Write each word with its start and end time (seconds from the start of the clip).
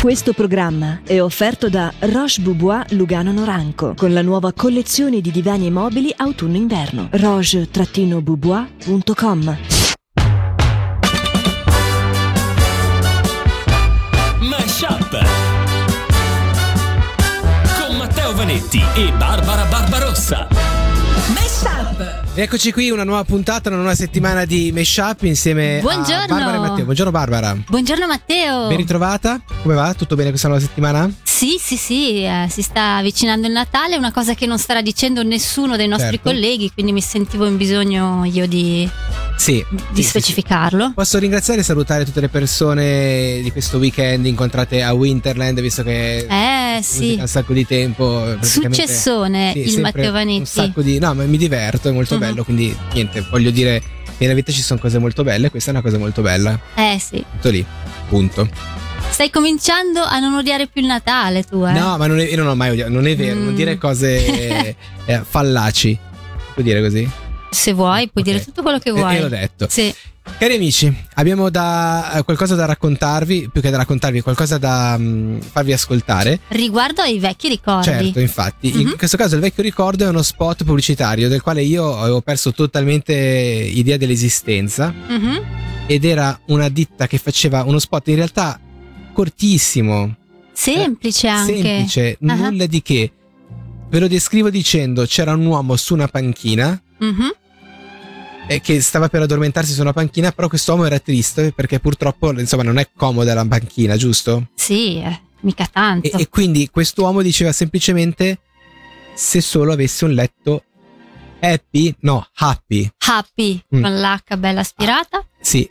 Questo 0.00 0.32
programma 0.32 1.02
è 1.04 1.20
offerto 1.20 1.68
da 1.68 1.92
Roche 1.98 2.40
Boubois 2.40 2.90
Lugano 2.92 3.32
Noranco 3.32 3.92
con 3.94 4.14
la 4.14 4.22
nuova 4.22 4.50
collezione 4.54 5.20
di 5.20 5.30
divani 5.30 5.66
e 5.66 5.70
mobili 5.70 6.10
autunno-inverno. 6.16 7.08
roche-boubois.com 7.10 9.58
Mashup 14.40 15.18
con 17.78 17.96
Matteo 17.98 18.34
Vanetti 18.34 18.82
e 18.94 19.12
Barbara 19.18 19.64
Barbarossa. 19.64 19.79
Eccoci 22.32 22.72
qui, 22.72 22.90
una 22.90 23.02
nuova 23.04 23.24
puntata, 23.24 23.68
una 23.68 23.78
nuova 23.78 23.94
settimana 23.94 24.44
di 24.44 24.70
Meshup 24.72 25.22
insieme 25.24 25.80
Buongiorno. 25.82 26.22
a 26.22 26.26
Barbara 26.26 26.54
e 26.56 26.58
Matteo. 26.60 26.84
Buongiorno 26.84 27.10
Barbara. 27.12 27.56
Buongiorno 27.68 28.06
Matteo. 28.06 28.68
Ben 28.68 28.76
ritrovata? 28.76 29.40
Come 29.62 29.74
va? 29.74 29.92
Tutto 29.94 30.14
bene 30.14 30.28
questa 30.30 30.48
nuova 30.48 30.62
settimana? 30.62 31.10
Sì, 31.40 31.56
sì, 31.58 31.78
sì, 31.78 32.22
eh, 32.22 32.48
si 32.50 32.60
sta 32.60 32.96
avvicinando 32.96 33.46
il 33.46 33.54
Natale, 33.54 33.96
una 33.96 34.12
cosa 34.12 34.34
che 34.34 34.44
non 34.44 34.58
starà 34.58 34.82
dicendo 34.82 35.22
nessuno 35.22 35.76
dei 35.76 35.88
nostri 35.88 36.10
Certo. 36.18 36.28
colleghi, 36.28 36.70
quindi 36.70 36.92
mi 36.92 37.00
sentivo 37.00 37.46
in 37.46 37.56
bisogno 37.56 38.26
io 38.26 38.46
di, 38.46 38.86
Sì. 39.38 39.64
di 39.90 40.02
Sì, 40.02 40.08
specificarlo. 40.10 40.88
sì. 40.88 40.92
Posso 40.92 41.18
ringraziare 41.18 41.60
e 41.60 41.62
salutare 41.62 42.04
tutte 42.04 42.20
le 42.20 42.28
persone 42.28 43.40
di 43.42 43.50
questo 43.52 43.78
weekend 43.78 44.26
incontrate 44.26 44.82
a 44.82 44.92
Winterland, 44.92 45.58
visto 45.62 45.82
che 45.82 46.26
Eh 46.28 46.82
sì, 46.82 47.16
un 47.18 47.26
sacco 47.26 47.54
di 47.54 47.64
tempo. 47.66 48.36
successone 48.42 49.52
il 49.56 49.80
Matteo 49.80 50.08
Un 50.08 50.12
Vanetti. 50.12 50.44
sacco 50.44 50.82
di. 50.82 50.98
No, 50.98 51.14
ma 51.14 51.24
mi 51.24 51.38
diverto, 51.38 51.88
è 51.88 51.92
molto 51.92 52.16
Mhm. 52.16 52.20
bello. 52.20 52.44
Quindi, 52.44 52.76
niente, 52.92 53.24
voglio 53.30 53.50
dire, 53.50 53.82
nella 54.18 54.34
vita 54.34 54.52
ci 54.52 54.60
sono 54.60 54.78
cose 54.78 54.98
molto 54.98 55.22
belle. 55.22 55.48
Questa 55.48 55.70
è 55.70 55.72
una 55.72 55.80
cosa 55.82 55.96
molto 55.96 56.20
bella. 56.20 56.60
Eh 56.74 56.98
sì, 57.00 57.24
Tutto 57.32 57.48
lì. 57.48 57.64
Punto. 58.10 58.46
Stai 59.10 59.30
cominciando 59.30 60.02
a 60.02 60.18
non 60.18 60.34
odiare 60.34 60.66
più 60.66 60.80
il 60.80 60.86
Natale 60.86 61.42
tu, 61.42 61.64
eh? 61.64 61.72
No, 61.72 61.96
ma 61.98 62.06
non 62.06 62.18
è, 62.20 62.24
io 62.24 62.36
non 62.36 62.46
ho 62.48 62.54
mai 62.54 62.70
odiato. 62.70 62.90
Non 62.90 63.06
è 63.06 63.14
vero, 63.16 63.38
non 63.38 63.52
Mm. 63.52 63.56
dire 63.56 63.76
cose 63.78 64.76
eh, 65.04 65.22
fallaci. 65.28 65.98
Puoi 66.54 66.64
dire 66.64 66.80
così? 66.82 67.08
Se 67.50 67.72
vuoi, 67.72 68.08
puoi 68.08 68.24
Ok. 68.24 68.30
dire 68.30 68.44
tutto 68.44 68.62
quello 68.62 68.78
che 68.78 68.88
E- 68.90 68.92
vuoi. 68.92 69.16
E 69.16 69.20
l'ho 69.20 69.28
detto. 69.28 69.66
Sì. 69.68 69.92
Cari 70.38 70.54
amici, 70.54 70.94
abbiamo 71.14 71.50
da, 71.50 72.12
eh, 72.18 72.22
qualcosa 72.22 72.54
da 72.54 72.64
raccontarvi, 72.64 73.48
più 73.52 73.60
che 73.60 73.70
da 73.70 73.78
raccontarvi, 73.78 74.20
qualcosa 74.20 74.58
da 74.58 74.96
mm, 74.96 75.40
farvi 75.40 75.72
ascoltare. 75.72 76.40
Riguardo 76.48 77.02
ai 77.02 77.18
vecchi 77.18 77.48
ricordi. 77.48 77.84
Certo, 77.84 78.20
infatti. 78.20 78.70
Mhm. 78.72 78.80
In 78.80 78.96
questo 78.96 79.16
caso 79.16 79.34
il 79.34 79.40
vecchio 79.40 79.62
ricordo 79.62 80.04
è 80.04 80.08
uno 80.08 80.22
spot 80.22 80.62
pubblicitario 80.64 81.28
del 81.28 81.42
quale 81.42 81.62
io 81.62 81.98
avevo 81.98 82.20
perso 82.20 82.52
totalmente 82.52 83.12
idea 83.14 83.96
dell'esistenza 83.96 84.92
Mhm. 85.08 85.40
ed 85.86 86.04
era 86.04 86.38
una 86.46 86.68
ditta 86.68 87.06
che 87.08 87.18
faceva 87.18 87.64
uno 87.64 87.78
spot 87.80 88.08
in 88.08 88.16
realtà 88.16 88.60
cortissimo, 89.12 90.16
Semplice 90.52 91.28
anche. 91.28 91.62
semplice, 91.62 92.18
Ah. 92.26 92.34
nulla 92.34 92.66
di 92.66 92.82
che. 92.82 93.12
Ve 93.88 93.98
lo 93.98 94.06
descrivo 94.08 94.50
dicendo 94.50 95.04
c'era 95.04 95.32
un 95.32 95.44
uomo 95.44 95.74
su 95.76 95.94
una 95.94 96.06
panchina 96.06 96.80
Mhm. 96.98 97.34
e 98.46 98.60
che 98.60 98.80
stava 98.80 99.08
per 99.08 99.22
addormentarsi 99.22 99.72
su 99.72 99.80
una 99.80 99.92
panchina, 99.92 100.30
però 100.32 100.48
quest'uomo 100.48 100.84
era 100.84 100.98
triste 101.00 101.52
perché 101.52 101.80
purtroppo 101.80 102.30
insomma 102.38 102.62
non 102.62 102.78
è 102.78 102.88
comoda 102.94 103.34
la 103.34 103.44
panchina, 103.44 103.96
giusto? 103.96 104.48
Sì, 104.54 104.98
eh, 105.00 105.20
mica 105.40 105.66
tanto. 105.70 106.06
E, 106.16 106.22
e 106.22 106.28
quindi 106.28 106.68
quest'uomo 106.70 107.20
diceva 107.22 107.52
semplicemente 107.52 108.38
se 109.14 109.40
solo 109.40 109.72
avessi 109.72 110.04
un 110.04 110.12
letto 110.12 110.64
happy, 111.40 111.94
no, 112.00 112.26
happy. 112.34 112.88
Happy 112.98 113.60
Mm. 113.74 113.82
con 113.82 114.00
l'H 114.00 114.36
bella 114.36 114.60
aspirata. 114.60 115.26
Sì. 115.40 115.68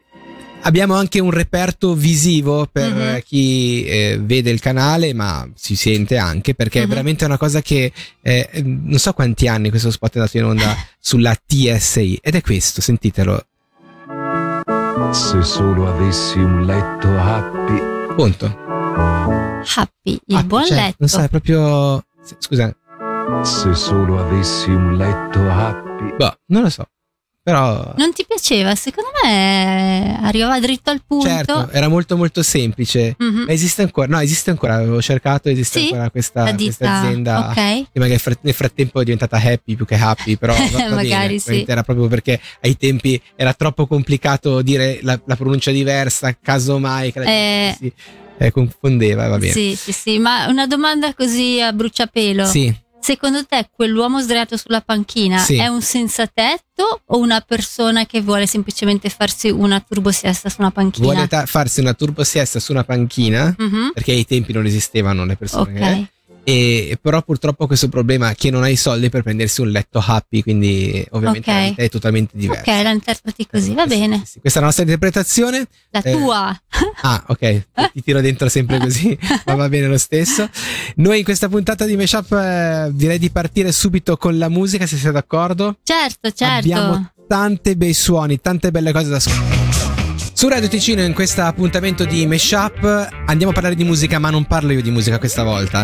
Abbiamo 0.62 0.94
anche 0.94 1.20
un 1.20 1.32
reperto 1.32 1.94
visivo 1.96 2.68
per 2.72 2.94
Mhm. 2.94 3.02
eh, 3.02 3.24
chi 3.26 3.86
eh, 3.86 4.20
vede 4.22 4.50
il 4.52 4.60
canale, 4.60 5.14
ma 5.14 5.48
si 5.56 5.76
sente 5.76 6.18
anche 6.18 6.54
perché 6.54 6.80
è 6.80 6.84
Mhm. 6.84 6.90
veramente 6.90 7.26
una 7.26 7.38
cosa 7.38 7.62
che 7.62 7.92
eh, 8.22 8.50
non 8.64 9.00
so 9.00 9.14
quanti 9.14 9.48
anni 9.48 9.70
questo 9.70 9.90
spot 9.90 10.16
è 10.16 10.20
andato 10.20 10.38
in 10.38 10.44
onda 10.44 10.76
sulla 11.00 11.34
TSI 11.36 12.20
ed 12.22 12.36
è 12.36 12.42
questo, 12.42 12.82
sentitelo. 12.82 13.46
Se 15.12 15.42
solo 15.44 15.88
avessi 15.88 16.38
un 16.38 16.66
letto 16.66 17.08
happy. 17.18 18.14
Punto. 18.16 18.46
Happy, 19.76 20.20
il 20.26 20.36
Ah, 20.36 20.44
buon 20.44 20.66
cioè, 20.66 20.76
letto. 20.76 20.96
Non 21.00 21.10
so, 21.10 21.22
è 21.22 21.30
proprio. 21.30 22.04
Scusa, 22.38 22.76
Se 23.44 23.74
solo 23.74 24.20
avessi 24.20 24.70
un 24.70 24.98
letto 24.98 25.40
happy. 25.50 26.16
boh, 26.18 26.38
non 26.48 26.64
lo 26.64 26.70
so. 26.70 26.86
Però. 27.50 27.94
Non 27.98 28.14
ti 28.14 28.26
piaceva? 28.28 28.76
Secondo 28.76 29.10
me 29.24 30.20
arrivava 30.22 30.60
dritto 30.60 30.92
al 30.92 31.02
punto. 31.06 31.28
Certo, 31.28 31.70
era 31.72 31.88
molto 31.88 32.16
molto 32.16 32.44
semplice. 32.44 33.16
Mhm. 33.18 33.46
Ma 33.48 33.52
esiste 33.52 33.82
ancora? 33.82 34.08
No, 34.08 34.20
esiste 34.20 34.52
ancora. 34.52 34.76
Avevo 34.76 35.02
cercato, 35.02 35.50
esiste 35.50 35.80
Sì, 35.80 35.86
ancora 35.86 36.12
questa, 36.12 36.54
questa 36.54 37.00
azienda. 37.00 37.50
Ok. 37.50 37.56
Che 37.92 38.00
magari 38.00 38.22
nel 38.42 38.54
frattempo 38.54 39.02
è 39.02 39.04
diventata 39.04 39.38
happy 39.38 39.76
più 39.76 39.86
che 39.86 39.96
happy, 39.96 40.36
però 40.38 40.54
va 40.72 40.78
bene, 40.78 40.90
Magari 40.90 41.40
sì. 41.40 41.66
Era 41.68 41.82
proprio 41.82 42.08
perché 42.08 42.40
ai 42.62 42.78
tempi 42.78 43.20
era 43.36 43.54
troppo 43.54 43.88
complicato 43.88 44.62
dire 44.62 45.00
la, 45.02 45.20
la 45.26 45.36
pronuncia 45.36 45.72
diversa, 45.72 46.36
casomai 46.40 47.12
che 47.12 47.20
la 47.20 47.26
Eh. 47.26 47.76
si 47.80 47.92
eh, 48.38 48.52
confondeva, 48.52 49.28
va 49.28 49.38
bene. 49.38 49.52
Sì, 49.52 49.76
sì, 49.76 49.92
sì. 49.92 50.20
Ma 50.20 50.46
una 50.48 50.68
domanda 50.68 51.14
così 51.16 51.60
a 51.62 51.74
bruciapelo. 51.74 52.46
Sì, 52.46 52.74
Secondo 53.02 53.46
te 53.46 53.70
quell'uomo 53.74 54.20
sdraiato 54.22 54.58
sulla 54.58 54.82
panchina 54.82 55.38
Sì. 55.40 55.56
è 55.58 55.68
un 55.68 55.82
senza 55.82 56.28
tetto 56.28 57.02
o 57.06 57.18
una 57.18 57.40
persona 57.42 58.06
che 58.06 58.22
vuole 58.22 58.46
semplicemente 58.46 59.10
farsi 59.10 59.50
una 59.50 59.80
turbosiesta 59.80 60.50
su 60.50 60.58
una 60.60 60.72
panchina? 60.72 61.06
vuole 61.12 61.28
ta- 61.28 61.46
farsi 61.46 61.80
una 61.80 61.94
turbo 61.94 62.24
siesta 62.24 62.60
su 62.60 62.72
una 62.72 62.84
panchina, 62.84 63.56
Mhm. 63.58 63.92
perché 63.94 64.12
ai 64.12 64.26
tempi 64.26 64.54
non 64.54 64.66
esistevano 64.66 65.26
le 65.26 65.36
persone. 65.38 65.80
eh. 65.80 66.12
E, 66.44 66.98
però 67.02 67.22
purtroppo 67.22 67.68
questo 67.68 67.90
problema 67.90 68.32
è 68.32 68.36
che 68.36 68.50
non 68.50 68.64
hai 68.64 68.72
i 68.74 68.76
soldi 68.76 69.10
per 69.10 69.22
prendersi 69.22 69.62
un 69.62 69.70
letto 69.70 70.04
happy, 70.04 70.42
quindi 70.42 71.06
ovviamente 71.12 71.50
Ok. 71.52 71.56
la 71.58 71.64
vita 71.70 71.82
è 71.84 71.90
totalmente 71.90 72.38
diversa. 72.38 72.62
Ok, 72.78 72.84
la 72.84 72.90
interpreti 72.92 73.48
così, 73.48 73.74
va 73.74 73.86
bene. 73.86 74.24
sì. 74.26 74.40
Questa 74.40 74.58
è 74.58 74.62
la 74.62 74.68
nostra 74.68 74.84
interpretazione. 74.86 75.68
La 75.92 76.02
Eh, 76.02 76.12
tua. 76.12 76.62
Ah, 77.02 77.24
ok, 77.28 77.40
ti, 77.40 77.64
ti 77.94 78.02
tiro 78.04 78.22
dentro 78.22 78.50
sempre 78.50 78.80
così, 78.80 79.18
ma 79.46 79.56
va 79.56 79.70
bene 79.70 79.88
lo 79.88 79.98
stesso. 79.98 80.50
Noi 80.96 81.20
in 81.20 81.24
questa 81.24 81.48
puntata 81.50 81.86
di 81.86 81.96
Meshup 81.96 82.32
eh, 82.32 82.90
direi 82.94 83.20
di 83.20 83.30
partire 83.30 83.72
subito 83.72 84.18
con 84.18 84.38
la 84.38 84.50
musica, 84.50 84.86
se 84.88 84.96
siete 84.96 85.12
d'accordo. 85.14 85.78
Certo, 85.84 86.32
certo. 86.32 86.56
Abbiamo 86.58 87.12
tanti 87.28 87.76
bei 87.76 87.94
suoni, 87.94 88.40
tante 88.42 88.72
belle 88.72 88.92
cose 88.92 89.10
da 89.10 89.18
ascoltare. 89.18 89.79
Su 90.40 90.48
Radio 90.48 90.70
Ticino 90.70 91.02
in 91.04 91.12
questo 91.14 91.42
appuntamento 91.42 92.06
di 92.06 92.26
Meshup 92.26 92.82
andiamo 93.26 93.52
a 93.52 93.54
parlare 93.54 93.76
di 93.76 93.84
musica, 93.84 94.20
ma 94.20 94.30
non 94.30 94.46
parlo 94.46 94.72
io 94.72 94.82
di 94.82 94.90
musica 94.90 95.20
questa 95.20 95.44
volta. 95.44 95.82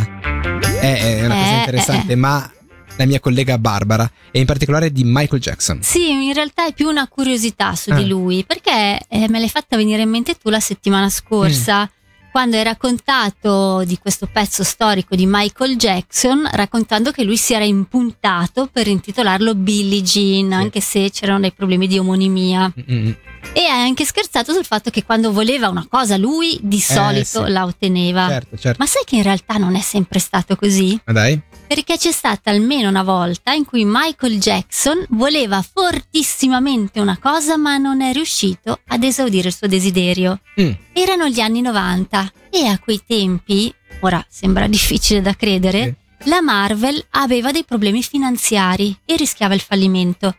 È, 0.80 1.20
è 1.20 1.26
una 1.26 1.36
cosa 1.36 1.52
Eh, 1.56 1.58
interessante, 1.58 2.10
eh, 2.12 2.14
eh. 2.14 2.16
ma 2.16 2.50
la 2.96 3.06
mia 3.06 3.20
collega 3.20 3.58
Barbara 3.58 4.10
e 4.32 4.40
in 4.40 4.46
particolare 4.46 4.94
di 4.94 5.02
Michael 5.04 5.42
Jackson. 5.42 5.80
Sì, 5.82 6.10
in 6.10 6.32
realtà 6.34 6.66
è 6.68 6.74
più 6.74 6.88
una 6.88 7.06
curiosità 7.10 7.76
su 7.76 7.92
Ah. 7.92 7.96
di 7.96 8.08
lui, 8.08 8.46
perché 8.46 9.02
eh, 9.10 9.28
me 9.28 9.40
l'hai 9.40 9.50
fatta 9.50 9.76
venire 9.76 10.04
in 10.04 10.10
mente 10.10 10.36
tu 10.36 10.50
la 10.50 10.62
settimana 10.62 11.10
scorsa, 11.10 11.82
Mm. 11.82 12.30
quando 12.32 12.56
hai 12.56 12.64
raccontato 12.64 13.84
di 13.84 13.98
questo 13.98 14.26
pezzo 14.32 14.64
storico 14.64 15.18
di 15.18 15.26
Michael 15.28 15.76
Jackson, 15.76 16.48
raccontando 16.54 17.12
che 17.12 17.26
lui 17.26 17.36
si 17.36 17.54
era 17.54 17.66
impuntato 17.66 18.70
per 18.72 18.88
intitolarlo 18.88 19.54
Billie 19.54 20.02
Jean, 20.02 20.54
anche 20.54 20.80
se 20.80 21.10
c'erano 21.12 21.42
dei 21.42 21.52
problemi 21.52 21.88
di 21.88 21.98
omonimia. 22.00 22.72
Mm-mm. 22.90 23.16
E 23.54 23.62
hai 23.62 23.84
anche 23.88 24.04
scherzato 24.06 24.52
sul 24.54 24.66
fatto 24.66 24.90
che 24.90 25.04
quando 25.04 25.32
voleva 25.32 25.70
una 25.70 25.88
cosa 25.90 26.18
lui 26.18 26.58
di 26.62 26.80
solito 26.82 27.44
Eh, 27.44 27.46
sì. 27.46 27.52
la 27.52 27.64
otteneva. 27.66 28.28
Certo, 28.28 28.58
certo. 28.58 28.78
Ma 28.80 28.86
sai 28.86 29.04
che 29.06 29.16
in 29.16 29.24
realtà 29.24 29.56
non 29.58 29.76
è 29.76 29.82
sempre 29.82 30.20
stato 30.20 30.56
così? 30.56 31.00
Ma 31.06 31.14
dai. 31.14 31.40
Perché 31.68 31.98
c'è 31.98 32.12
stata 32.12 32.52
almeno 32.52 32.90
una 32.90 33.04
volta 33.04 33.54
in 33.54 33.66
cui 33.66 33.84
Michael 33.86 34.40
Jackson 34.40 35.06
voleva 35.10 35.64
fortissimamente 35.64 37.00
una 37.00 37.18
cosa 37.18 37.58
ma 37.58 37.78
non 37.78 38.02
è 38.02 38.12
riuscito 38.14 38.80
ad 38.88 39.04
esaudire 39.04 39.48
il 39.48 39.56
suo 39.56 39.68
desiderio. 39.68 40.40
Mm. 40.60 40.72
Erano 40.94 41.28
gli 41.28 41.40
anni 41.40 41.62
90 41.62 42.32
e 42.52 42.68
a 42.68 42.78
quei 42.78 43.02
tempi, 43.06 43.74
ora 44.02 44.24
sembra 44.30 44.68
difficile 44.68 45.22
da 45.22 45.34
credere, 45.34 45.96
la 46.26 46.42
Marvel 46.42 47.04
aveva 47.12 47.52
dei 47.52 47.64
problemi 47.64 48.04
finanziari 48.04 48.96
e 49.06 49.16
rischiava 49.16 49.54
il 49.54 49.62
fallimento. 49.62 50.36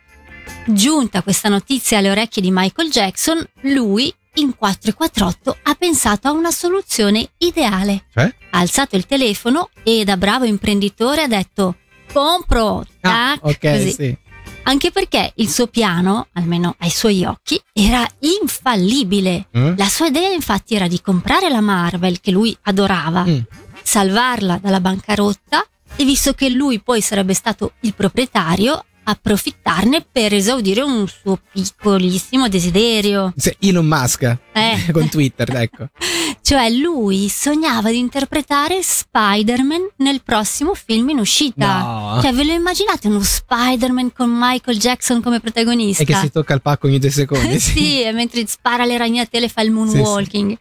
Giunta 0.67 1.23
questa 1.23 1.49
notizia 1.49 1.99
alle 1.99 2.11
orecchie 2.11 2.43
di 2.43 2.51
Michael 2.53 2.91
Jackson, 2.91 3.45
lui 3.63 4.13
in 4.35 4.55
448 4.55 5.57
ha 5.63 5.75
pensato 5.75 6.29
a 6.29 6.33
una 6.33 6.51
soluzione 6.51 7.31
ideale 7.39 8.05
Cioè? 8.13 8.25
ha 8.51 8.59
alzato 8.59 8.97
il 8.97 9.07
telefono 9.07 9.71
e 9.83 10.05
da 10.05 10.17
bravo 10.17 10.45
imprenditore 10.45 11.23
ha 11.23 11.27
detto 11.29 11.77
compro, 12.13 12.81
Ah, 13.01 13.37
tac, 13.41 13.45
ok, 13.45 13.59
così. 13.61 13.93
sì. 13.93 14.17
Anche 14.65 14.91
perché 14.91 15.33
il 15.37 15.49
suo 15.49 15.69
piano, 15.69 16.27
almeno 16.33 16.75
ai 16.81 16.91
suoi 16.91 17.25
occhi, 17.25 17.61
era 17.73 18.05
infallibile. 18.21 19.47
Mm? 19.57 19.75
La 19.77 19.87
sua 19.87 20.07
idea 20.09 20.29
infatti 20.33 20.75
era 20.75 20.89
di 20.89 21.01
comprare 21.01 21.49
la 21.49 21.61
Marvel 21.61 22.21
che 22.21 22.33
lui 22.33 22.57
adorava, 22.63 23.25
Mm. 23.25 23.39
salvarla 23.83 24.59
dalla 24.61 24.81
bancarotta 24.81 25.65
e 25.95 26.05
visto 26.05 26.33
che 26.33 26.49
lui 26.51 26.81
poi 26.81 27.01
sarebbe 27.01 27.33
stato 27.35 27.75
il 27.81 27.95
proprietario, 27.95 28.85
approfittarne 29.09 30.05
per 30.11 30.35
esaudire 30.35 30.83
un 30.83 31.07
suo 31.07 31.39
piccolissimo 31.53 32.49
desiderio. 32.49 33.33
Elon 33.61 33.87
Musk 33.87 34.37
Eh. 34.53 34.87
con 34.93 35.09
Twitter, 35.09 35.55
ecco. 35.55 35.89
Cioè 36.47 36.71
lui 36.71 37.29
sognava 37.29 37.91
di 37.91 37.99
interpretare 37.99 38.81
Spider-Man 38.81 39.89
nel 39.97 40.23
prossimo 40.23 40.75
film 40.75 41.09
in 41.09 41.19
uscita. 41.19 41.79
No. 41.79 42.21
Cioè 42.23 42.33
ve 42.33 42.45
lo 42.45 42.53
immaginate 42.53 43.09
uno 43.09 43.21
Spider-Man 43.21 44.13
con 44.13 44.31
Michael 44.33 44.79
Jackson 44.79 45.21
come 45.21 45.41
protagonista? 45.41 46.03
E 46.05 46.07
che 46.07 46.15
si 46.15 46.31
tocca 46.31 46.55
il 46.55 46.63
pacco 46.63 46.87
ogni 46.87 47.01
due 47.01 47.11
secondi. 47.11 47.59
sì, 47.61 48.01
e 48.01 48.13
mentre 48.13 48.47
spara 48.47 48.85
le 48.85 48.97
ragnatele 48.97 49.49
fa 49.49 49.63
il 49.63 49.73
moonwalking. 49.73 50.57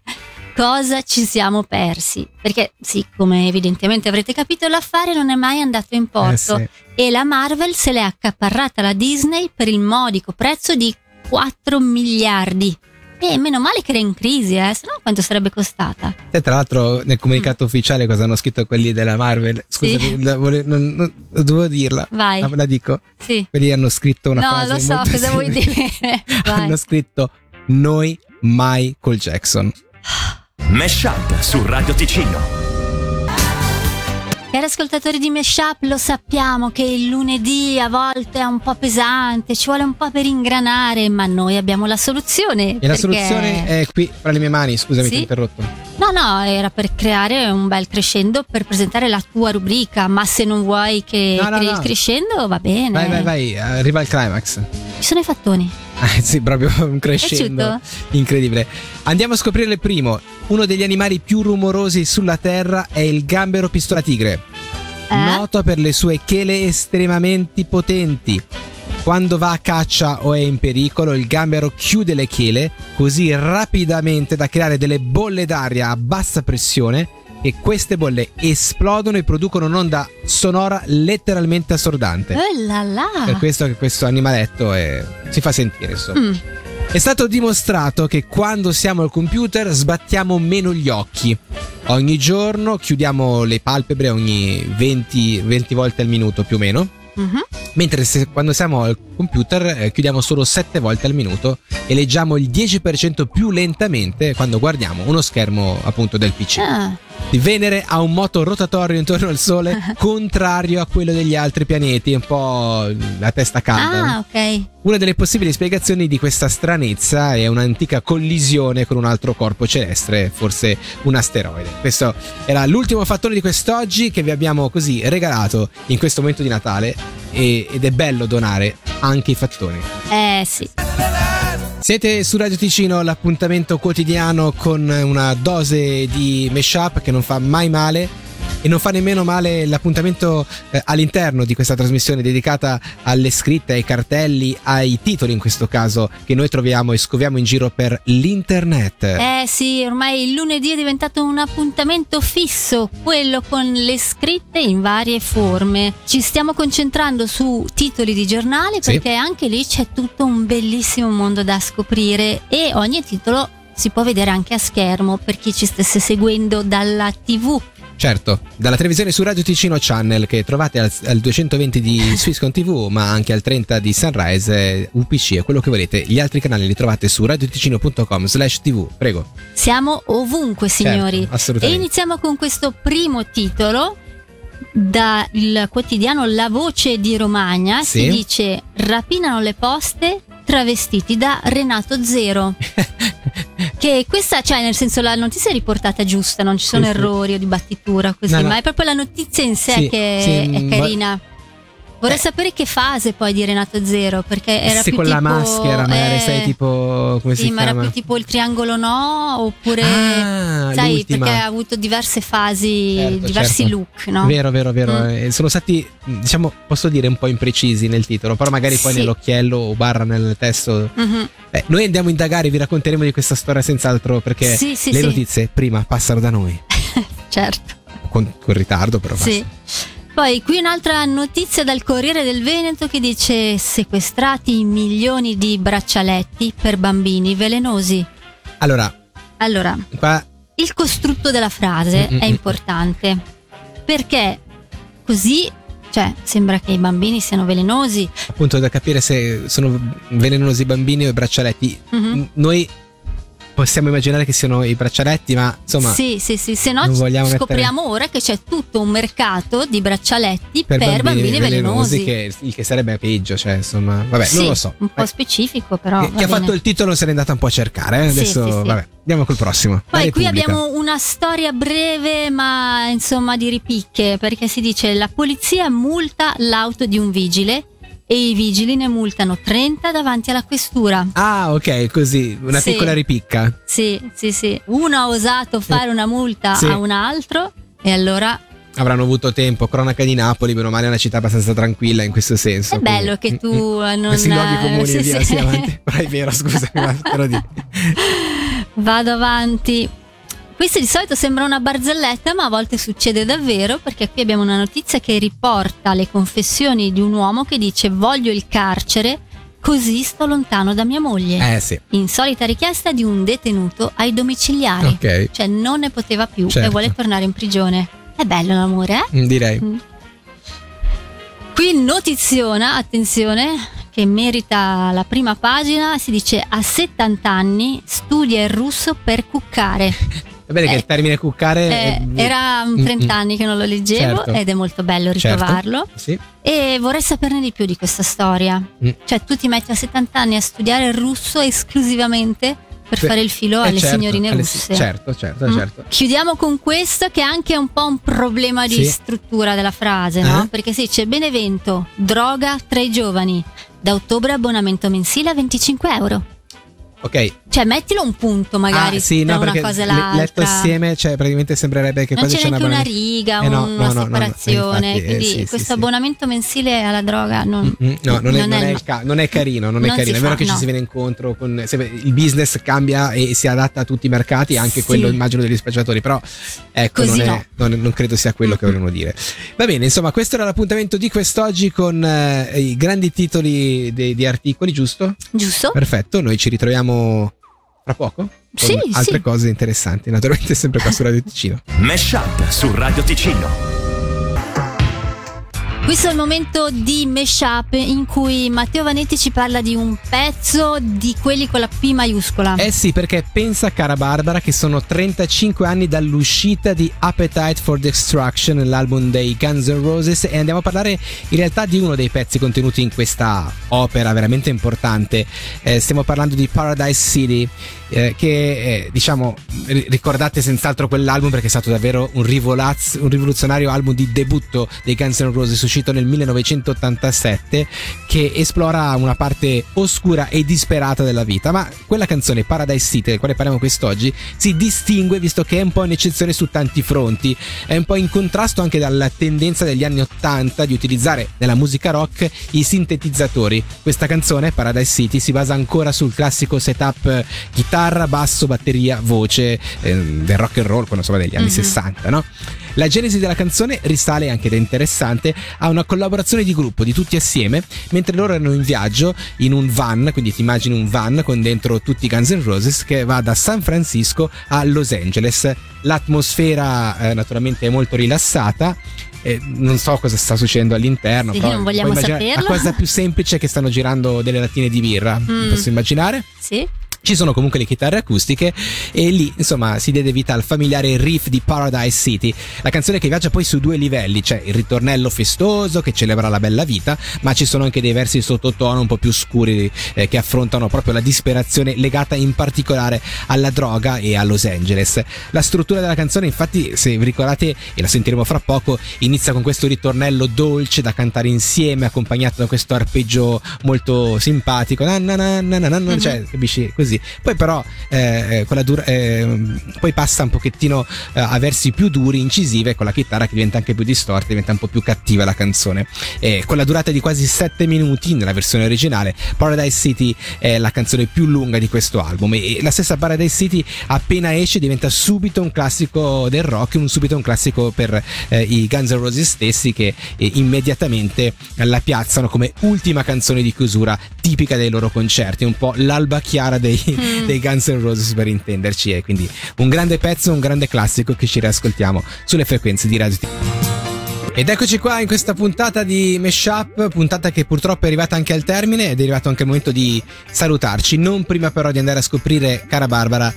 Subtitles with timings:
[0.56, 2.26] Cosa ci siamo persi?
[2.42, 7.12] Perché sì, come evidentemente avrete capito, l'affare non è mai andato in porto Eh, e
[7.12, 10.96] la Marvel se l'è accaparrata la Disney per il modico prezzo di
[11.28, 12.78] 4 miliardi.
[13.20, 16.14] E meno male che era in crisi, eh, se no quanto sarebbe costata?
[16.32, 19.64] E tra l'altro nel comunicato ufficiale cosa hanno scritto quelli della Marvel?
[19.68, 20.16] Scusa, Sì.
[20.18, 22.08] dovevo dirla.
[22.12, 22.40] Vai.
[22.42, 23.02] La, la dico.
[23.18, 23.46] Sì.
[23.50, 25.92] Quelli hanno scritto una no, frase lo so cosa vuoi dire.
[26.46, 27.30] Hanno scritto
[27.68, 29.70] noi mai col Jackson.
[30.70, 32.54] Mesh Up su Radio Ticino.
[34.52, 39.54] Cari ascoltatori di Meshup, lo sappiamo che il lunedì a volte è un po' pesante,
[39.54, 42.78] ci vuole un po' per ingranare, ma noi abbiamo la soluzione.
[42.80, 45.22] E la soluzione è qui fra le mie mani, scusami, ti ho Sì?
[45.24, 45.62] interrotto.
[45.98, 50.46] No, no, era per creare un bel crescendo per presentare la tua rubrica, ma se
[50.46, 51.74] non vuoi che No, no, crei no.
[51.74, 52.92] il crescendo va bene.
[52.92, 54.60] Vai, vai, vai, arriva il climax.
[55.00, 55.70] Ci sono i fattoni.
[56.22, 57.80] Sì, proprio un crescendo
[58.12, 58.68] incredibile.
[59.04, 60.20] Andiamo a scoprire il primo.
[60.48, 64.42] Uno degli animali più rumorosi sulla Terra è il gambero pistola tigre.
[65.10, 65.16] Eh?
[65.16, 68.42] Noto per le sue chele estremamente potenti.
[69.04, 74.36] Quando va a caccia o è in pericolo, il gambero chiude le chele così rapidamente
[74.36, 77.08] da creare delle bolle d'aria a bassa pressione
[77.42, 82.34] e queste bolle esplodono e producono un'onda sonora letteralmente assordante.
[82.36, 83.10] Oh là là.
[83.26, 86.20] Per questo che questo animaletto è- si fa sentire, insomma.
[86.20, 86.34] Mm.
[86.92, 91.36] È stato dimostrato che quando siamo al computer sbattiamo meno gli occhi.
[91.88, 96.88] Ogni giorno chiudiamo le palpebre ogni 20, 20 volte al minuto più o meno.
[97.16, 97.44] Mhm.
[97.74, 102.38] Mentre se- quando siamo al computer eh, chiudiamo solo 7 volte al minuto e leggiamo
[102.38, 106.58] il 10% più lentamente quando guardiamo uno schermo appunto del PC.
[106.60, 106.96] Ah,
[107.32, 112.22] Venere ha un moto rotatorio intorno al Sole contrario a quello degli altri pianeti, un
[112.22, 112.88] po'
[113.20, 114.16] la testa calda.
[114.16, 114.62] Ah, ok.
[114.84, 120.32] Una delle possibili spiegazioni di questa stranezza è un'antica collisione con un altro corpo celeste,
[120.34, 121.70] forse un asteroide.
[121.82, 122.14] Questo
[122.46, 126.96] era l'ultimo fattore di quest'oggi che vi abbiamo così regalato in questo momento di Natale
[127.32, 129.80] e- ed è bello donare anche i fattoni.
[130.10, 130.70] Eh sì.
[131.86, 137.70] Siete su Radio Ticino, l'appuntamento quotidiano con una dose di mashup che non fa mai
[137.70, 138.10] male
[138.66, 143.84] e non fa nemmeno male l'appuntamento eh, all'interno di questa trasmissione dedicata alle scritte, ai
[143.84, 149.04] cartelli, ai titoli in questo caso che noi troviamo e scoviamo in giro per l'internet.
[149.04, 154.82] Eh sì, ormai il lunedì è diventato un appuntamento fisso, quello con le scritte in
[154.82, 155.94] varie forme.
[156.04, 158.94] Ci stiamo concentrando su titoli di giornali Sì.
[158.94, 164.04] perché anche lì c'è tutto un bellissimo mondo da scoprire e ogni titolo si può
[164.04, 167.62] vedere anche a schermo per chi ci stesse seguendo dalla TV.
[167.98, 172.88] Certo, dalla televisione su Radio Ticino Channel che trovate al, al 220 di Swisscom TV
[172.90, 176.04] ma anche al 30 di Sunrise, eh, UPC e quello che volete.
[176.06, 178.88] Gli altri canali li trovate su radioticino.com slash tv.
[178.98, 179.32] Prego.
[179.54, 181.20] Siamo ovunque, signori.
[181.20, 181.80] Certo, assolutamente.
[181.80, 183.98] E iniziamo con questo primo titolo
[184.72, 187.84] dal quotidiano La Voce di Romagna.
[187.84, 188.02] Sì.
[188.02, 192.54] Si dice rapinano le poste travestiti da Renato Zero.
[193.86, 196.98] che questa, cioè nel senso la notizia è riportata giusta, non ci sono Sì, sì.
[196.98, 198.48] errori o di battitura così, No, no.
[198.48, 201.20] ma è proprio la notizia in sé Sì, che sì, è mm, carina.
[202.06, 202.22] Vorrei Eh.
[202.22, 205.88] sapere che fase poi di Renato Zero, perché era Se più con la tipo, maschera
[205.88, 207.82] magari eh, sei tipo come sì, si ma era chiama?
[207.82, 211.26] più tipo il triangolo no, oppure Ah, sai, l'ultima.
[211.26, 213.76] perché ha avuto diverse fasi, Certo, diversi certo.
[213.78, 214.26] look, no?
[214.28, 214.94] Vero, vero, vero.
[214.94, 215.08] Mm.
[215.10, 219.00] Eh, Sono stati, diciamo, posso dire un po' imprecisi nel titolo, però magari poi Sì.
[219.00, 220.90] nell'occhiello o barra nel testo.
[220.94, 221.30] Mhm.
[221.50, 225.02] Eh, noi andiamo a indagare, vi racconteremo di questa storia senz'altro perché Sì, sì, le
[225.02, 226.56] notizie prima passano da noi,
[227.30, 227.74] Certo.
[228.10, 229.16] con, con ritardo però.
[229.16, 229.44] Sì.
[230.16, 236.78] Poi qui un'altra notizia dal Corriere del Veneto che dice sequestrati milioni di braccialetti per
[236.78, 238.04] bambini velenosi.
[238.60, 238.92] Allora,
[239.38, 242.30] Allora, qua il costrutto della frase Mm, mm, è mm.
[242.30, 243.18] importante
[243.84, 244.40] perché
[245.06, 245.52] così,
[245.90, 248.10] cioè, sembra che i bambini siano velenosi.
[248.30, 251.78] appunto da capire se sono velenosi i bambini o i braccialetti.
[251.90, 252.06] Mhm.
[252.18, 252.68] N- Noi
[253.56, 258.08] possiamo immaginare che siano i braccialetti, ma insomma, sì, sì, sì, se no scopriamo ora
[258.10, 262.04] che c'è tutto un mercato di braccialetti per, per, bambini, velenosi.
[262.04, 264.76] che, il che sarebbe peggio, cioè insomma, vabbè, Sì, non lo so.
[264.78, 266.02] Un po' Eh, specifico, però.
[266.02, 268.06] che, che ha fatto il titolo se n'è andata un po' a cercare.
[268.06, 268.12] eh.
[268.12, 269.82] Sì, Adesso, sì, vabbè, andiamo col prossimo.
[269.90, 275.70] Poi qui abbiamo una storia breve, ma insomma di ripicche, perché si dice la polizia
[275.70, 277.64] multa l'auto di un vigile
[278.08, 281.08] e i vigili ne multano 30 davanti alla questura.
[281.14, 282.72] Ah, ok, così, una Sì.
[282.72, 283.52] piccola ripicca.
[283.66, 284.60] Sì, sì, sì.
[284.66, 286.66] Uno ha osato fare una multa Sì.
[286.66, 288.40] a un altro e allora
[288.78, 292.36] Avranno avuto tempo, cronaca di Napoli, meno male è una città abbastanza tranquilla in questo
[292.36, 292.76] senso.
[292.76, 293.58] è bello quindi- che Mm, mm.
[293.58, 294.08] tu eh, non...
[294.10, 295.24] Questi luoghi comuni sì, via, sì.
[295.26, 295.80] sì, avanti.
[295.82, 296.32] Però è vero,
[297.02, 297.48] te lo dico.
[298.74, 299.90] Vado avanti.
[300.56, 304.58] Questa di solito sembra una barzelletta, ma a volte succede davvero perché qui abbiamo una
[304.58, 309.20] notizia che riporta le confessioni di un uomo che dice voglio il carcere
[309.60, 311.56] così sto lontano da mia moglie.
[311.56, 314.88] Eh sì, Insolita richiesta di un detenuto ai domiciliari.
[314.88, 316.68] ok, Cioè non ne poteva più Certo.
[316.68, 317.88] e vuole tornare in prigione.
[318.16, 319.18] È bello l'amore, eh?
[319.18, 319.80] Mm, direi.
[321.54, 323.56] Qui notiziona, attenzione,
[323.92, 329.94] che merita la prima pagina, si dice a 70 anni studia il russo per cuccare.
[330.48, 331.68] Va bene che Eh, il termine cuccare...
[331.68, 333.10] Eh, è- era Mm, 30 mm.
[333.18, 334.32] anni che non lo leggevo Certo.
[334.34, 335.44] ed è molto bello Certo.
[335.44, 335.88] ritrovarlo.
[335.96, 336.18] Sì.
[336.42, 338.62] E vorrei saperne di più di questa storia.
[338.84, 338.90] Mm.
[339.06, 342.56] Cioè, tu ti metti a 70 anni a studiare il russo esclusivamente
[342.88, 344.76] per fare il filo Eh, alle certo, signorine alle- russe.
[344.76, 345.58] Certo, certo, Mm.
[345.58, 345.84] certo.
[345.88, 348.86] Chiudiamo con questo che è anche un po' un problema di Sì.
[348.86, 350.44] struttura della frase, no?
[350.44, 350.48] Eh?
[350.48, 353.44] Perché sì, c'è Benevento, droga tra i giovani,
[353.82, 356.24] da ottobre abbonamento mensile a 25 euro.
[357.06, 357.34] Ok.
[357.50, 360.16] Cioè mettilo un punto magari ah, sì, no, una perché cosa e le- l'altra.
[360.20, 363.64] letto assieme, cioè praticamente sembrerebbe che non quasi c'è neanche una abbonamento- riga, Eh, no,
[363.66, 364.88] una no, no, no, no, separazione.
[364.88, 365.72] infatti, eh, quindi sì, questo sì.
[365.74, 369.20] abbonamento mensile alla droga non, Mm, No, non è, non è il il ca- non
[369.20, 370.18] è carino, non è carino.
[370.18, 373.82] È vero fa, che ci si viene incontro con il business cambia e si adatta
[373.82, 376.20] a tutti i mercati, anche quello immagino degli spacciatori, però
[376.72, 377.44] ecco, non, è- no.
[377.68, 379.14] non- non credo sia quello che volevano dire.
[379.58, 384.72] Va bene, insomma, questo era l'appuntamento di quest'oggi con eh, i grandi titoli di articoli,
[384.72, 385.16] giusto?
[385.32, 385.70] Giusto?
[385.72, 386.94] Perfetto, noi ci ritroviamo
[387.84, 389.22] fra poco con Sì, altre sì.
[389.22, 391.62] cose interessanti, naturalmente sempre qua su Radio Ticino.
[391.80, 393.85] Mesh Up su Radio Ticino.
[395.86, 400.78] Questo è il momento di mashup in cui Matteo Vanetti ci parla di un pezzo
[400.82, 402.56] di quelli con la P maiuscola.
[402.56, 408.68] Eh sì, perché pensa, cara Barbara, che sono 35 anni dall'uscita di Appetite for Destruction,
[408.68, 410.98] l'album dei Guns N' Roses, e andiamo a parlare
[411.30, 415.24] in realtà di uno dei pezzi contenuti in questa opera veramente importante.
[415.62, 417.48] Eh, stiamo parlando di Paradise City,
[417.90, 419.36] eh, che eh, diciamo
[419.68, 424.68] ri- ricordate senz'altro quell'album perché è stato davvero un, rivolaz- un rivoluzionario album di debutto
[424.84, 427.68] dei Guns N' Roses uscito nel 1987
[428.08, 433.20] che esplora una parte oscura e disperata della vita ma quella canzone Paradise City del
[433.20, 437.76] quale parliamo quest'oggi si distingue visto che è un po' un'eccezione su tanti fronti è
[437.76, 442.30] un po' in contrasto anche dalla tendenza degli anni 80 di utilizzare nella musica rock
[442.52, 448.48] i sintetizzatori questa canzone Paradise City si basa ancora sul classico setup eh, chitarra, basso,
[448.48, 451.52] batteria, voce eh, del rock and roll, quello insomma degli anni Mhm.
[451.52, 452.24] 60, no?
[452.78, 455.34] La genesi della canzone risale anche ed è interessante
[455.66, 459.68] a una collaborazione di gruppo di tutti assieme mentre loro erano in viaggio in un
[459.72, 463.22] van, quindi ti immagini un van con dentro tutti i Guns N' Roses che va
[463.22, 465.52] da San Francisco a Los Angeles.
[465.82, 468.76] L'atmosfera eh, naturalmente è molto rilassata.
[469.24, 471.34] eh, non so cosa sta succedendo all'interno.
[471.34, 472.44] Sì, però non vogliamo saperlo.
[472.44, 475.20] La cosa più semplice è che stanno girando delle lattine di birra.
[475.20, 475.50] Mm.
[475.50, 476.24] Posso immaginare?
[476.40, 476.68] Sì?
[477.06, 478.52] Ci sono comunque le chitarre acustiche
[478.92, 482.34] e lì insomma si diede vita al familiare riff di Paradise City,
[482.64, 486.40] la canzone che viaggia poi su due livelli, c'è il ritornello festoso che celebra la
[486.40, 490.18] bella vita, ma ci sono anche dei versi sottotono un po' più scuri eh, che
[490.18, 495.00] affrontano proprio la disperazione legata in particolare alla droga e a Los Angeles.
[495.30, 499.44] La struttura della canzone infatti se vi ricordate e la sentiremo fra poco inizia con
[499.44, 505.40] questo ritornello dolce da cantare insieme accompagnato da questo arpeggio molto simpatico, na na na
[505.42, 506.00] na na na, Mhm.
[506.00, 506.95] cioè capisci così.
[507.22, 509.40] Poi però eh, eh, dura- eh,
[509.80, 513.58] poi passa un pochettino eh, a versi più duri, incisive, con la chitarra che diventa
[513.58, 515.88] anche più distorta, diventa un po' più cattiva la canzone.
[516.46, 521.06] Con la durata di quasi 7 minuti nella versione originale, Paradise City è la canzone
[521.06, 522.34] più lunga di questo album.
[522.34, 527.16] E la stessa Paradise City appena esce diventa subito un classico del rock, un subito
[527.16, 532.54] un classico per eh, i Guns N' Roses stessi che eh, immediatamente la piazzano come
[532.62, 537.26] ultima canzone di chiusura tipica dei loro concerti, un po' l'alba chiara dei, Mm.
[537.26, 541.28] dei Guns N' Roses per intenderci e quindi un grande pezzo, un grande classico che
[541.28, 543.28] ci riascoltiamo sulle frequenze di Radio T.
[544.38, 548.44] Ed eccoci qua in questa puntata di Meshup, puntata che purtroppo è arrivata anche al
[548.44, 552.02] termine ed è arrivato anche il momento di salutarci, non prima però di andare a
[552.02, 553.34] scoprire, cara Barbara,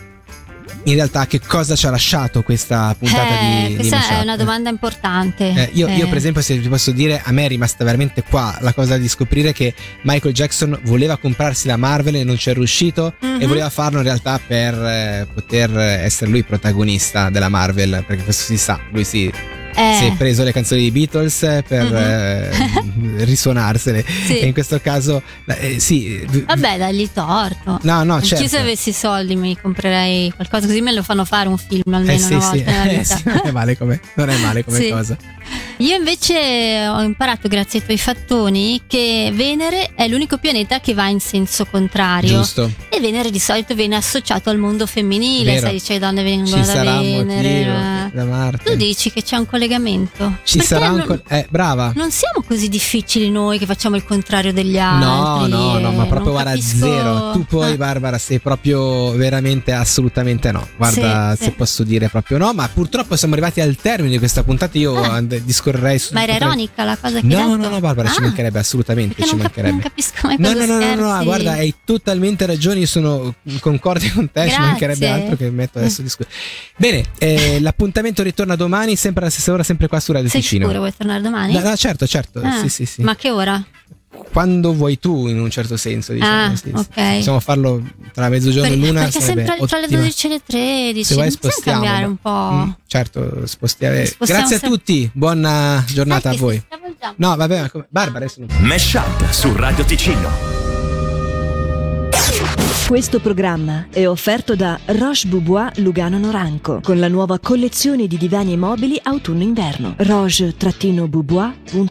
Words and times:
in 0.88 0.94
realtà 0.94 1.26
che 1.26 1.40
cosa 1.40 1.76
ci 1.76 1.86
ha 1.86 1.90
lasciato 1.90 2.42
questa 2.42 2.94
puntata 2.98 3.38
Eh, 3.40 3.62
di, 3.62 3.68
di 3.68 3.74
questa 3.76 3.96
Meshup. 3.98 4.12
è 4.18 4.22
una 4.22 4.36
domanda 4.36 4.70
importante. 4.70 5.48
Eh, 5.54 5.70
io, 5.74 5.88
io, 5.88 6.04
Eh, 6.04 6.08
per 6.08 6.16
esempio, 6.16 6.40
se 6.42 6.60
ti 6.60 6.68
posso 6.68 6.90
dire, 6.92 7.20
a 7.22 7.30
me 7.32 7.44
è 7.44 7.48
rimasta 7.48 7.84
veramente 7.84 8.22
qua 8.22 8.56
la 8.60 8.72
cosa 8.72 8.96
di 8.96 9.06
scoprire 9.08 9.52
che 9.52 9.74
Michael 10.02 10.32
Jackson 10.34 10.78
voleva 10.84 11.16
comprarsi 11.16 11.66
la 11.66 11.76
Marvel 11.76 12.16
e 12.16 12.24
non 12.24 12.36
ci 12.38 12.50
è 12.50 12.54
riuscito 12.54 13.14
Mhm. 13.20 13.40
e 13.40 13.46
voleva 13.46 13.68
farlo 13.70 13.98
in 13.98 14.04
realtà 14.04 14.40
per 14.44 14.74
eh, 14.74 15.26
poter 15.32 15.76
essere 15.78 16.30
lui 16.30 16.42
protagonista 16.42 17.28
della 17.30 17.48
Marvel, 17.48 18.04
perché 18.06 18.24
questo 18.24 18.44
si 18.44 18.56
sa, 18.56 18.78
lui 18.92 19.04
si 19.04 19.30
Eh. 19.78 19.94
si 19.98 20.04
è 20.06 20.12
preso 20.16 20.42
le 20.42 20.52
canzoni 20.52 20.80
dei 20.82 20.90
Beatles 20.90 21.38
per 21.66 21.84
Mhm. 21.90 21.96
eh, 21.96 23.24
risuonarsele. 23.24 24.04
Sì. 24.26 24.38
E 24.40 24.46
in 24.46 24.52
questo 24.52 24.80
caso, 24.80 25.22
eh, 25.46 25.78
sì. 25.78 26.26
Vabbè, 26.46 26.78
dagli 26.78 27.08
torto. 27.12 27.78
No, 27.82 28.02
no, 28.02 28.14
Anch'io 28.14 28.28
certo. 28.36 28.48
se 28.48 28.58
avessi 28.58 28.92
soldi 28.92 29.36
mi 29.36 29.56
comprerei 29.60 30.32
qualcosa 30.34 30.66
così 30.66 30.80
me 30.80 30.92
lo 30.92 31.02
fanno 31.02 31.24
fare 31.24 31.48
un 31.48 31.58
film 31.58 31.94
almeno 31.94 32.12
Eh 32.12 32.18
sì, 32.18 32.32
una 32.34 32.42
sì, 32.42 32.48
volta 32.56 32.70
nella 32.70 32.84
eh, 32.90 32.96
vita. 32.98 33.16
sì, 33.16 33.22
non 33.26 33.40
è 33.44 33.50
male 33.50 33.76
come, 33.78 34.00
non 34.14 34.28
è 34.30 34.36
male 34.38 34.64
come 34.64 34.78
Sì. 34.78 34.88
cosa. 34.90 35.16
Io 35.80 35.94
invece 35.94 36.88
ho 36.88 37.00
imparato 37.02 37.46
grazie 37.46 37.78
ai 37.78 37.84
tuoi 37.84 37.98
fattoni 37.98 38.82
che 38.88 39.30
Venere 39.32 39.90
è 39.94 40.08
l'unico 40.08 40.36
pianeta 40.38 40.80
che 40.80 40.92
va 40.92 41.06
in 41.08 41.20
senso 41.20 41.66
contrario. 41.66 42.28
Giusto. 42.38 42.68
E 42.88 42.98
Venere 43.00 43.30
di 43.30 43.38
solito 43.38 43.74
viene 43.74 43.94
associato 43.94 44.50
al 44.50 44.58
mondo 44.58 44.86
femminile, 44.86 45.52
Vero. 45.52 45.66
sai, 45.66 45.72
dice 45.74 45.92
le 45.94 45.98
donne 46.00 46.22
vengono 46.24 46.62
Ci 46.64 46.72
da 46.72 46.82
Venere. 46.82 47.24
motivo 47.24 47.70
eh. 47.76 48.10
da 48.12 48.24
Marte. 48.24 48.70
Tu 48.70 48.76
dici 48.76 49.12
che 49.12 49.22
c'è 49.22 49.36
un 49.36 49.46
collegamento? 49.46 50.38
Ci 50.42 50.58
Perché 50.58 50.74
sarà 50.74 50.90
un 50.90 50.96
non, 50.98 51.06
col- 51.06 51.22
eh, 51.28 51.46
brava. 51.48 51.92
non 51.94 52.10
siamo 52.10 52.42
così 52.44 52.68
difficili 52.68 53.30
noi 53.30 53.58
che 53.58 53.66
facciamo 53.66 53.94
il 53.94 54.04
contrario 54.04 54.52
degli 54.52 54.74
No, 54.76 55.36
altri. 55.36 55.50
no, 55.52 55.78
no, 55.78 55.92
eh, 55.92 55.94
ma 55.94 56.06
proprio 56.06 56.32
guarda 56.32 56.50
capisco- 56.50 56.76
zero. 56.86 57.30
Tu 57.32 57.44
poi, 57.44 57.72
Ah, 57.72 57.76
Barbara, 57.76 58.18
sei 58.18 58.40
proprio 58.40 59.10
veramente 59.12 59.72
assolutamente 59.72 60.50
no. 60.50 60.66
Guarda, 60.76 61.30
Sì, 61.36 61.44
se 61.44 61.50
sì. 61.50 61.50
posso 61.52 61.84
dire 61.84 62.08
proprio 62.08 62.38
no. 62.38 62.52
Ma 62.52 62.68
purtroppo 62.68 63.14
siamo 63.14 63.34
arrivati 63.34 63.60
al 63.60 63.76
termine 63.76 64.10
di 64.10 64.18
questa 64.18 64.42
puntata. 64.42 64.76
Io 64.76 64.96
Ah. 65.00 65.20
And- 65.68 65.76
discorrerei 65.78 65.98
su. 65.98 66.12
Ma 66.14 66.22
era 66.22 66.34
ironica 66.34 66.84
la 66.84 66.96
cosa 66.96 67.20
che 67.20 67.26
hai 67.26 67.32
No, 67.32 67.56
detto? 67.56 67.56
no, 67.56 67.68
no, 67.68 67.80
Barbara, 67.80 68.08
ci 68.10 68.18
Ah, 68.18 68.22
mancherebbe 68.22 68.58
assolutamente. 68.58 69.22
Ci 69.22 69.30
non, 69.30 69.38
mancherebbe. 69.38 69.70
non 69.70 69.80
capisco 69.80 70.26
mai 70.26 70.36
No, 70.38 70.52
no, 70.52 70.66
no, 70.66 70.78
no, 70.78 70.94
no, 70.94 71.06
scherzi. 71.08 71.24
guarda, 71.24 71.50
hai 71.52 71.74
totalmente 71.84 72.46
ragione. 72.46 72.80
Io 72.80 72.86
sono 72.86 73.34
concorde 73.60 74.10
con 74.12 74.30
te. 74.30 74.40
Ci 74.42 74.46
Grazie. 74.48 74.64
mancherebbe 74.66 75.08
altro 75.08 75.36
che 75.36 75.50
metto 75.50 75.78
adesso 75.78 76.00
a 76.00 76.04
discutere. 76.04 76.34
Bene, 76.76 77.04
eh, 77.18 77.60
l'appuntamento 77.60 78.22
ritorna 78.22 78.56
domani, 78.56 78.96
sempre 78.96 79.22
alla 79.22 79.30
stessa 79.30 79.52
ora, 79.52 79.62
sempre 79.62 79.88
qua 79.88 80.00
su 80.00 80.12
Radio 80.12 80.28
Sei 80.28 80.40
Ticino. 80.40 80.62
sicuro 80.62 80.78
vuoi 80.80 80.94
tornare 80.96 81.20
domani? 81.22 81.52
No, 81.52 81.60
no, 81.60 81.76
certo, 81.76 82.06
certo. 82.06 82.40
Ah, 82.42 82.60
sì, 82.60 82.68
sì, 82.68 82.84
sì. 82.86 83.02
Ma 83.02 83.14
che 83.16 83.30
ora? 83.30 83.62
Quando 84.32 84.72
vuoi 84.74 84.98
tu, 84.98 85.26
in 85.26 85.40
un 85.40 85.50
certo 85.50 85.76
senso, 85.76 86.12
diciamo. 86.12 86.52
Ah, 86.52 86.56
sì, 86.56 86.68
sì. 86.68 86.72
ok. 86.74 87.16
Possiamo 87.16 87.40
farlo 87.40 87.82
tra 88.12 88.28
mezzogiorno 88.28 88.72
e 88.72 88.76
Per- 88.76 88.86
l'una. 88.86 89.02
perché 89.02 89.20
sempre 89.20 89.44
tra 89.44 89.54
le 89.56 89.60
ottima. 89.62 89.86
12 89.86 90.26
e 90.26 90.28
le 90.30 90.40
13. 90.44 91.04
Se 91.04 91.14
vuoi 91.14 91.30
spostiamo. 91.30 91.80
cambiare 91.82 92.04
un 92.06 92.16
po'. 92.20 92.50
Mm, 92.52 92.70
certo, 92.86 93.46
spostiamo. 93.46 94.04
Spostiamo 94.04 94.40
Grazie 94.40 94.56
a 94.56 94.58
se- 94.60 94.68
tutti, 94.68 95.10
buona 95.12 95.84
giornata 95.88 96.28
Sai 96.30 96.36
a 96.36 96.40
voi. 96.40 96.62
No, 97.16 97.34
vabbè, 97.36 97.60
ma 97.62 97.70
come... 97.70 97.86
Barbara, 97.88 98.24
adesso 98.24 98.40
non... 98.46 98.48
Mesh 98.66 98.92
Up 98.94 99.30
su 99.30 99.52
Radio 99.54 99.84
Ticino. 99.84 100.56
Questo 102.86 103.20
programma 103.20 103.86
è 103.90 104.06
offerto 104.08 104.56
da 104.56 104.78
Roche 104.86 105.28
Boubois 105.28 105.76
Lugano 105.76 106.18
Noranco 106.18 106.80
con 106.82 106.98
la 106.98 107.08
nuova 107.08 107.38
collezione 107.38 108.06
di 108.06 108.16
divani 108.16 108.54
e 108.54 108.56
mobili 108.56 108.98
autunno-inverno. 109.02 109.94
roche-boubois.com 109.98 111.86